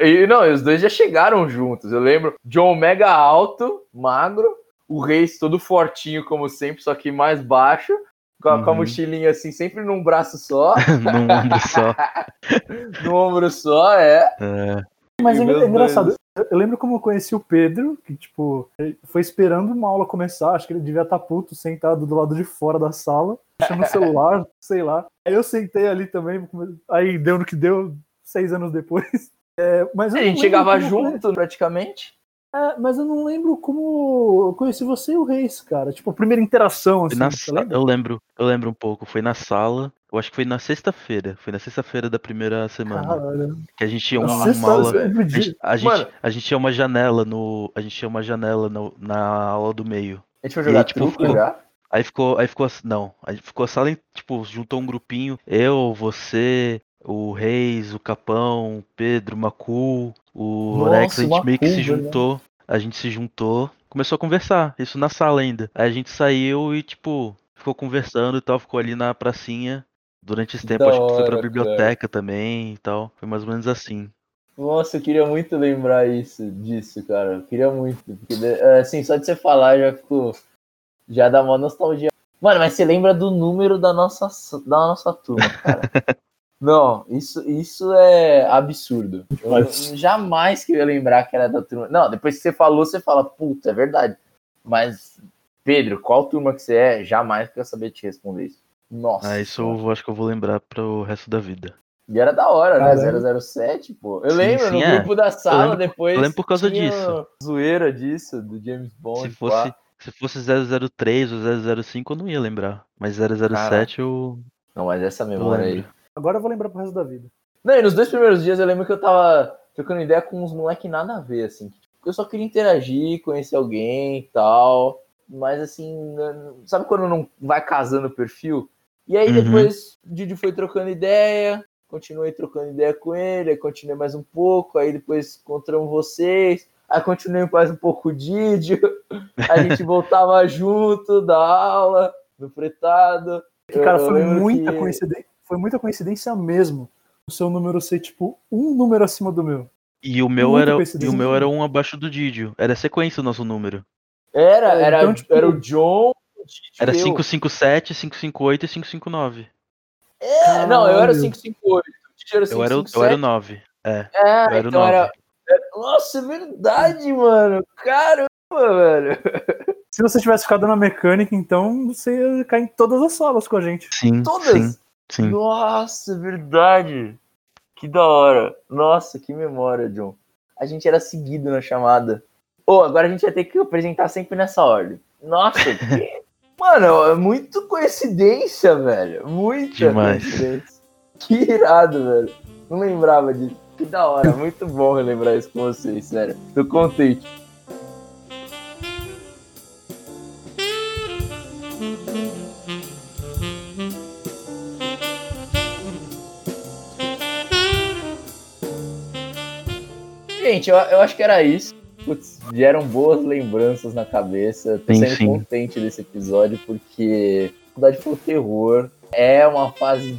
[0.01, 1.91] E não, os dois já chegaram juntos.
[1.91, 4.47] Eu lembro John mega alto, magro,
[4.87, 7.93] o Reis todo fortinho, como sempre, só que mais baixo,
[8.41, 8.79] com a, com a Uhum.
[8.79, 11.95] mochilinha assim, sempre num braço só, Num ombro só.
[13.03, 14.29] no ombro só, é.
[14.41, 14.83] É,
[15.27, 16.15] Mas é engraçado.
[16.35, 18.69] Eu, eu lembro como eu conheci o Pedro, que, tipo,
[19.03, 20.51] foi esperando uma aula começar.
[20.51, 23.87] Acho que ele devia estar puto, sentado do lado de fora da sala, puxando o
[23.87, 25.05] celular, sei lá.
[25.25, 26.47] Aí eu sentei ali também,
[26.89, 29.05] aí deu no que deu, seis anos depois.
[29.59, 32.13] É, mas A gente chegava junto, praticamente.
[32.55, 35.91] É, mas eu não lembro como eu conheci você e o Reis, cara.
[35.91, 37.15] Tipo, a primeira interação, assim.
[37.17, 37.75] Na lembra?
[37.75, 39.05] eu lembro, eu lembro um pouco.
[39.05, 39.91] Foi na sala.
[40.12, 41.38] Eu acho que foi na sexta-feira.
[41.41, 43.05] Foi na sexta-feira da primeira semana.
[43.05, 44.91] Cara, Que a gente tinha uma, uma aula.
[45.03, 46.07] A gente, a, gente, Mano.
[46.23, 47.69] a gente tinha uma janela no.
[47.75, 50.23] A gente tinha uma janela no- na aula do meio.
[50.41, 51.55] A gente foi E aí, jogar tipo, truco ficou- já?
[51.91, 52.38] Aí ficou.
[52.38, 52.65] Aí ficou.
[52.65, 53.13] a- Não.
[53.21, 55.38] Aí ficou a sala, tipo, juntou um grupinho.
[55.45, 61.45] Eu, você, o Reis, o Capão, o Pedro, o Macu, o Nossa, Orex, a gente
[61.45, 62.04] meio que se verdade.
[62.04, 62.41] juntou.
[62.67, 65.71] A gente se juntou, começou a conversar, isso na sala ainda.
[65.73, 69.86] Aí a gente saiu e, tipo, ficou conversando e tal, ficou ali na pracinha.
[70.21, 73.10] Durante esse tempo, Da acho que foi pra hora, biblioteca também e tal.
[73.15, 74.10] Foi mais ou menos assim.
[74.58, 77.36] Nossa, eu queria muito lembrar isso, disso, cara.
[77.36, 78.04] Eu queria muito.
[78.04, 78.34] Porque,
[78.80, 80.36] assim, só de você falar já ficou.
[81.08, 82.10] Já dá uma nostalgia.
[82.41, 84.28] Mano, mas você lembra do número da nossa,
[84.60, 85.82] da nossa turma, cara.
[86.59, 89.25] Não, isso, isso é absurdo.
[89.43, 91.87] Eu Mas- jamais que eu ia lembrar que era da turma.
[91.87, 94.17] Não, depois que você falou, você fala, puta, é verdade.
[94.63, 95.21] Mas,
[95.63, 97.03] Pedro, qual turma que você é?
[97.03, 98.59] Jamais que eu ia saber te responder isso.
[98.89, 99.29] Nossa.
[99.29, 101.75] Ah, isso eu vou- acho que eu vou lembrar pro resto da vida.
[102.09, 103.01] E era da hora, Caramba.
[103.01, 103.39] né?
[103.39, 104.21] 007, pô.
[104.23, 104.95] Eu Sim, lembro, sim, no é.
[104.97, 106.15] grupo da sala, lembro- depois.
[106.15, 107.27] eu lembro por causa tinha disso.
[107.43, 109.29] Zoeira disso, do James Bond.
[109.29, 109.75] Se fosse, pá.
[109.99, 111.39] se fosse 003 ou
[111.83, 112.85] 005, eu não ia lembrar.
[112.97, 114.39] Mas 007 eu,
[114.73, 115.85] Não, mas essa eu memória aí.
[116.17, 117.27] Agora eu vou lembrar pro resto da vida.
[117.63, 120.51] Não, e nos dois primeiros dias eu lembro que eu tava trocando ideia com uns
[120.53, 121.71] moleque nada a ver, assim.
[122.06, 125.03] Eu só queria interagir, conhecer alguém e tal.
[125.30, 126.15] Mas assim,
[126.65, 128.69] sabe quando não vai casando o perfil?
[129.08, 129.43] E aí Uhum.
[129.43, 134.23] depois o Didi foi trocando ideia, continuei trocando ideia com ele, aí continuei mais um
[134.23, 138.80] pouco, aí depois encontramos vocês, aí continuei mais um pouco com o Didi,
[139.51, 143.43] a gente voltava junto da aula, no fretado.
[143.69, 145.25] Que, cara, foi muita que- coincidência.
[145.47, 146.89] Foi muita coincidência mesmo.
[147.27, 149.69] O seu número ser, tipo, um número acima do meu.
[150.03, 152.53] E o meu Muita era, e o meu era um abaixo do Didio.
[152.57, 153.83] Era sequência o nosso número.
[154.33, 156.43] Era, É, era, então, tipo, era o John, o
[156.79, 157.05] Era e eu.
[157.05, 159.47] 557, 558 e 559.
[160.19, 161.21] É, não, eu era Caralho.
[161.21, 161.65] 558.
[161.67, 162.95] O Didi era Eu era, o- 557.
[162.97, 163.62] eu era o 9.
[163.83, 164.93] É, É, eu era o então 9.
[164.93, 165.12] era.
[165.49, 167.65] é- Nossa, é verdade, mano.
[167.77, 169.17] Caramba, velho.
[169.91, 173.57] Se você tivesse ficado na mecânica, então você ia cair em todas as salas com
[173.57, 173.88] a gente.
[173.93, 174.47] Sim, Todas.
[174.49, 174.75] sim,
[175.09, 175.29] sim.
[175.29, 177.17] Nossa, verdade.
[177.75, 178.55] Que da hora.
[178.69, 180.15] Nossa, que memória, John.
[180.59, 182.23] A gente era seguido na chamada.
[182.65, 184.99] Ô, agora a gente vai ter que apresentar sempre nessa ordem.
[185.21, 186.23] Nossa, que...
[186.59, 189.27] Mano, é muito coincidência, velho.
[189.27, 190.23] Muita Demais.
[190.23, 190.81] coincidência.
[191.19, 192.33] Que irado, velho.
[192.69, 193.55] Não lembrava disso.
[193.77, 194.31] Que da hora.
[194.31, 196.35] Muito bom relembrar isso com vocês, sério.
[196.55, 197.27] Tô contente.
[210.57, 211.75] Gente, eu, eu acho que era isso.
[212.03, 214.81] Putz, vieram boas lembranças na cabeça.
[214.85, 215.27] Tô Sim, sendo sim.
[215.27, 218.89] contente desse episódio porque a faculdade foi terror.
[219.11, 220.17] É uma fase.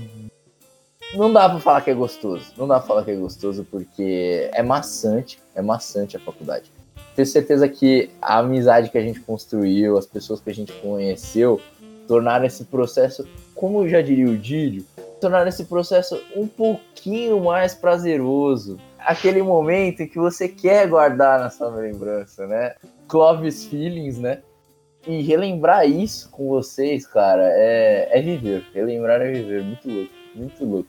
[1.14, 2.53] Não dá pra falar que é gostoso.
[2.57, 5.40] Não dá pra falar que é gostoso porque é maçante.
[5.57, 6.70] É maçante a faculdade.
[7.16, 11.61] Tenho certeza que a amizade que a gente construiu, as pessoas que a gente conheceu,
[12.07, 14.85] tornaram esse processo, como eu já diria o Dídio,
[15.20, 18.79] tornaram esse processo um pouquinho mais prazeroso.
[19.09, 22.75] Aquele momento que você quer guardar na sua lembrança, né?
[23.09, 24.42] Clovis Feelings, né?
[25.07, 28.66] E relembrar isso com vocês, cara, é, é viver.
[28.75, 29.64] Relembrar é viver.
[29.64, 30.88] Muito louco, muito louco.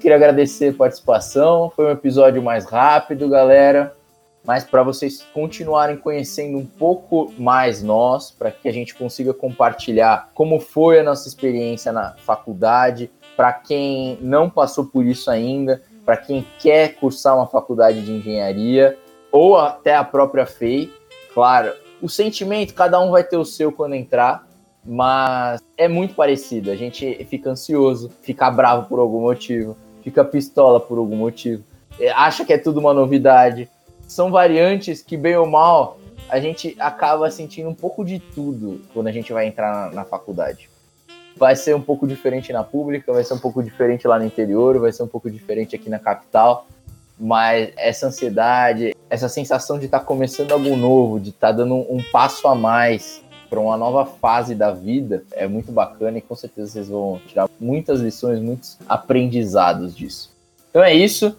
[0.00, 1.70] Queria agradecer a participação.
[1.76, 3.94] Foi um episódio mais rápido, galera.
[4.44, 10.32] Mas para vocês continuarem conhecendo um pouco mais nós, para que a gente consiga compartilhar
[10.34, 16.16] como foi a nossa experiência na faculdade, para quem não passou por isso ainda, para
[16.16, 18.96] quem quer cursar uma faculdade de engenharia
[19.32, 20.90] ou até a própria FEI.
[21.32, 24.46] Claro, o sentimento, cada um vai ter o seu quando entrar,
[24.84, 26.70] mas é muito parecido.
[26.70, 31.64] A gente fica ansioso, fica bravo por algum motivo, fica pistola por algum motivo,
[31.98, 33.68] é, acha que é tudo uma novidade.
[34.06, 39.06] São variantes que, bem ou mal, a gente acaba sentindo um pouco de tudo quando
[39.06, 40.68] a gente vai entrar na, na faculdade.
[41.36, 44.78] Vai ser um pouco diferente na pública, vai ser um pouco diferente lá no interior,
[44.78, 46.66] vai ser um pouco diferente aqui na capital,
[47.18, 52.02] mas essa ansiedade, essa sensação de estar começando algo novo, de estar dando um, um
[52.12, 56.72] passo a mais para uma nova fase da vida, é muito bacana e com certeza
[56.72, 60.32] vocês vão tirar muitas lições, muitos aprendizados disso.
[60.70, 61.36] Então é isso.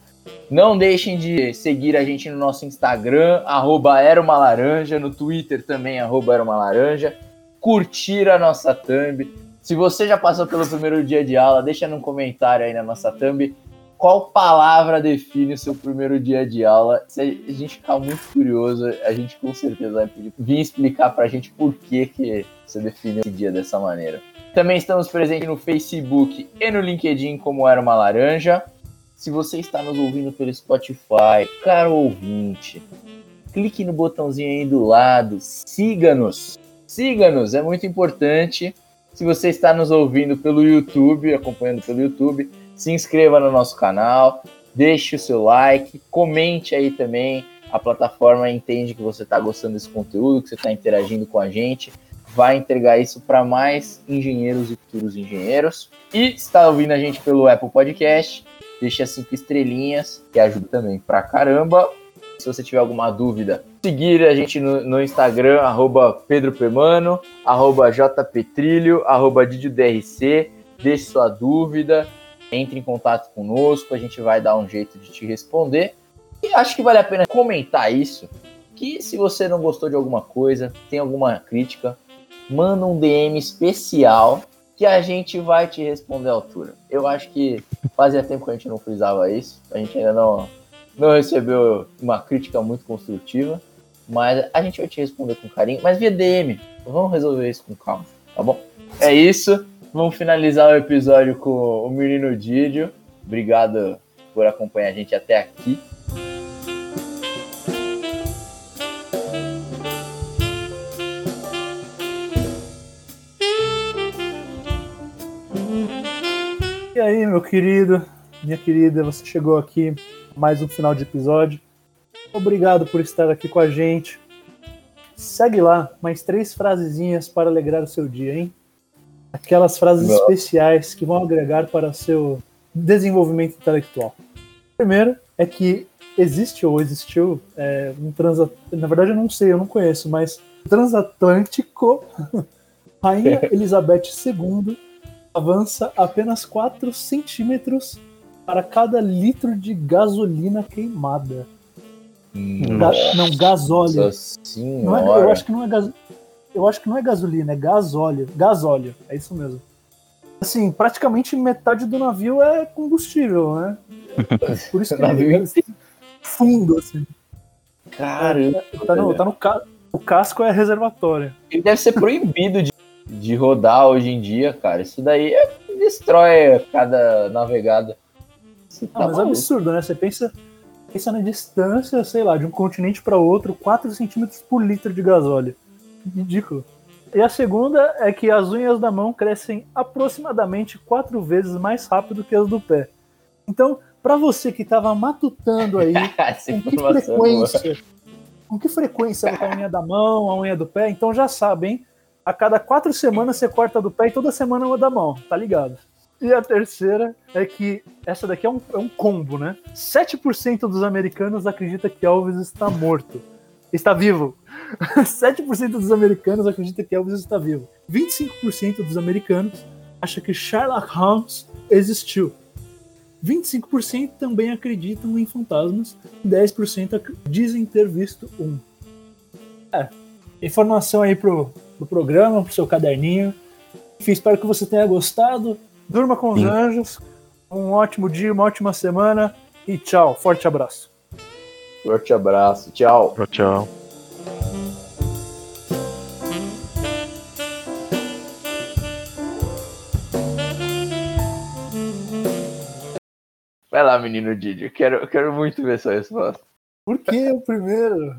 [0.49, 5.63] Não deixem de seguir a gente no nosso Instagram, arroba era uma laranja, no Twitter
[5.63, 7.15] também, arroba era uma laranja.
[7.59, 9.27] Curtir a nossa thumb.
[9.65, 13.11] Se você já passou pelo primeiro dia de aula, deixa num comentário aí na nossa
[13.11, 13.51] thumb
[13.97, 17.03] qual palavra define o seu primeiro dia de aula?
[17.07, 21.27] Se a gente ficar muito curioso, a gente com certeza vai pedir, vir explicar pra
[21.27, 24.21] gente por que, que você define esse dia dessa maneira.
[24.53, 28.61] Também estamos presentes no Facebook e no LinkedIn como Era Uma Laranja.
[29.15, 32.83] Se você está nos ouvindo pelo Spotify, caro ouvinte,
[33.51, 36.59] clique no botãozinho aí do lado, siga-nos.
[36.85, 38.75] Siga-nos, é muito importante.
[39.15, 44.43] Se você está nos ouvindo pelo YouTube, acompanhando pelo YouTube, se inscreva no nosso canal,
[44.75, 47.45] deixe o seu like, comente aí também.
[47.71, 51.49] A plataforma entende que você está gostando desse conteúdo, que você está interagindo com a
[51.49, 51.93] gente.
[52.35, 55.89] Vai entregar isso para mais engenheiros e futuros engenheiros.
[56.13, 58.43] E está ouvindo a gente pelo Apple Podcast,
[58.81, 61.89] deixe as cinco estrelinhas, que ajuda também pra caramba.
[62.37, 67.91] Se você tiver alguma dúvida, seguir a gente no, no Instagram, arroba Pedro Pemano, arroba
[67.91, 70.49] JPetrilho, arroba DidioDRC,
[70.81, 72.07] deixe sua dúvida,
[72.51, 75.93] entre em contato conosco, a gente vai dar um jeito de te responder.
[76.41, 78.27] E acho que vale a pena comentar isso,
[78.75, 81.95] que se você não gostou de alguma coisa, tem alguma crítica,
[82.49, 84.41] manda um DM especial
[84.75, 86.73] que a gente vai te responder à altura.
[86.89, 87.63] Eu acho que
[87.95, 90.49] fazia tempo que a gente não frisava isso, a gente ainda não,
[90.97, 93.61] não recebeu uma crítica muito construtiva,
[94.07, 96.59] mas a gente vai te responder com carinho, mas via DM.
[96.85, 98.59] Vamos resolver isso com calma, tá bom?
[98.99, 99.65] É isso.
[99.93, 102.91] Vamos finalizar o episódio com o menino Didio.
[103.25, 103.97] Obrigado
[104.33, 105.79] por acompanhar a gente até aqui.
[116.93, 118.05] E aí, meu querido,
[118.43, 119.93] minha querida, você chegou aqui
[120.35, 121.59] mais um final de episódio.
[122.33, 124.19] Obrigado por estar aqui com a gente.
[125.15, 128.53] Segue lá mais três frasezinhas para alegrar o seu dia, hein?
[129.31, 130.15] Aquelas frases Não.
[130.15, 132.41] especiais que vão agregar para o seu
[132.73, 134.15] desenvolvimento intelectual.
[134.77, 138.75] Primeiro é que existe ou existiu é, um transatlântico.
[138.75, 142.03] Na verdade, eu não sei, eu não conheço, mas transatlântico.
[143.01, 144.77] Rainha Elizabeth II
[145.33, 147.99] avança apenas 4 centímetros
[148.45, 151.45] para cada litro de gasolina queimada.
[152.35, 154.05] Ga- não, gasóleo.
[154.05, 155.89] Nossa Não é- eu acho que não é gas,
[156.53, 158.27] eu acho que não é gasolina, é gasóleo.
[158.35, 159.61] Gasóleo, é isso mesmo.
[160.41, 163.77] Assim, praticamente metade do navio é combustível, né?
[164.71, 165.63] Por isso que Navio ele é
[166.21, 167.05] fundo, assim.
[167.91, 168.63] Caramba.
[168.85, 171.33] Tá no, tá no ca- o casco é reservatório.
[171.49, 172.71] Ele deve ser proibido de,
[173.07, 174.81] de rodar hoje em dia, cara.
[174.81, 177.97] Isso daí é, destrói cada navegada.
[178.93, 179.81] Tá Não, mas é absurdo, né?
[179.81, 180.33] Você pensa,
[180.95, 185.01] pensa na distância, sei lá, de um continente para outro, 4 centímetros por litro de
[185.01, 185.53] gasóleo.
[186.15, 186.63] Ridículo.
[187.13, 192.23] E a segunda é que as unhas da mão crescem aproximadamente quatro vezes mais rápido
[192.23, 192.87] que as do pé.
[193.45, 195.93] Então, para você que estava matutando aí,
[196.63, 197.01] com que é boa.
[197.01, 197.77] frequência,
[198.47, 201.67] com que frequência tá a unha da mão, a unha do pé, então já sabe,
[201.67, 201.85] hein?
[202.25, 205.35] A cada quatro semanas você corta do pé e toda semana uma da mão, tá
[205.35, 205.77] ligado?
[206.21, 209.57] E a terceira é que essa daqui é um, é um combo, né?
[209.73, 213.21] 7% dos americanos acredita que Elvis está morto.
[213.73, 214.37] Está vivo.
[215.03, 217.67] 7% dos americanos acredita que Elvis está vivo.
[217.91, 219.65] 25% dos americanos
[220.01, 222.31] acha que Sherlock Holmes existiu.
[223.23, 228.57] 25% também acreditam em fantasmas e 10% ac- dizem ter visto um.
[229.71, 229.89] É,
[230.41, 233.33] informação aí pro, pro programa, pro seu caderninho.
[233.99, 235.57] Enfim, espero que você tenha gostado.
[235.87, 236.47] Durma com os Sim.
[236.47, 236.99] anjos.
[237.49, 239.35] Um ótimo dia, uma ótima semana
[239.67, 240.15] e tchau.
[240.15, 240.91] Forte abraço.
[241.83, 242.71] Forte abraço.
[242.71, 243.13] Tchau.
[243.15, 243.67] Tchau, tchau.
[253.69, 254.69] Vai lá, menino Didi.
[254.69, 256.41] Quero, quero muito ver sua resposta.
[256.85, 258.15] Por que o primeiro?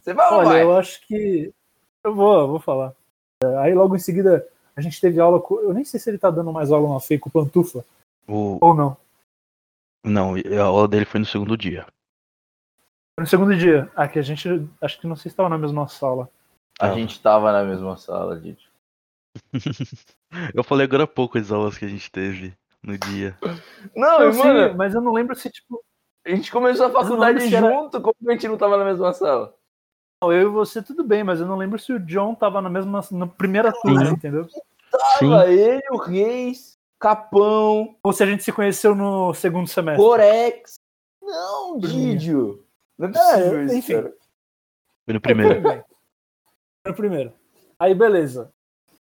[0.00, 0.62] Você vai ou Olha, vai?
[0.62, 1.52] eu acho que.
[2.04, 2.92] Eu vou, eu vou falar.
[3.42, 5.60] É, Aí logo em seguida a gente teve aula com.
[5.60, 7.84] Eu nem sei se ele tá dando mais aula na FEI com o Pantufa
[8.28, 8.58] O...
[8.60, 8.96] ou não.
[10.04, 11.86] Não, a aula dele foi no segundo dia.
[13.18, 13.90] No segundo dia.
[13.96, 14.48] Ah, que a gente.
[14.80, 16.28] Acho que não sei se estava na mesma sala.
[16.80, 16.94] A Ah.
[16.94, 18.68] gente tava na mesma sala, Didi.
[20.54, 23.36] Eu falei agora há pouco as aulas que a gente teve no dia.
[23.94, 25.82] Não, Eu e, mano, mas eu não lembro se, tipo,
[26.26, 28.84] a gente começou a não faculdade se era- junto, como a gente não tava na
[28.84, 29.54] mesma sala?
[30.22, 33.00] eu e você tudo bem, mas eu não lembro se o John tava na mesma.
[33.12, 34.48] na primeira turma, entendeu?
[35.18, 35.30] Sim.
[35.30, 40.02] Tava ele, o Reis, Capão, Ou se a gente se conheceu no segundo semestre.
[40.02, 40.74] Corex.
[41.22, 42.64] Não, Didio.
[42.98, 43.92] Não é possível É, isso, enfim.
[43.94, 44.14] cara.
[45.04, 45.60] Foi no primeiro.
[45.60, 45.84] Bem.
[46.86, 47.32] No primeiro.
[47.78, 48.52] Aí, beleza.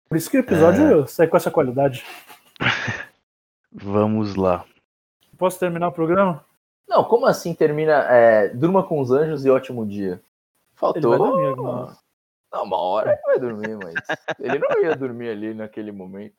[0.08, 2.04] Por isso que o episódio sai com essa qualidade.
[3.72, 4.64] Vamos lá.
[5.36, 6.44] Posso terminar o programa?
[6.88, 7.92] Não, como assim termina?
[8.08, 10.20] É, durma com os anjos e ótimo dia.
[10.74, 11.12] Faltou.
[11.14, 11.96] Ele vai dormir.
[12.52, 13.94] Não, uma hora ele vai dormir, mas
[14.40, 16.34] ele não ia dormir ali naquele momento.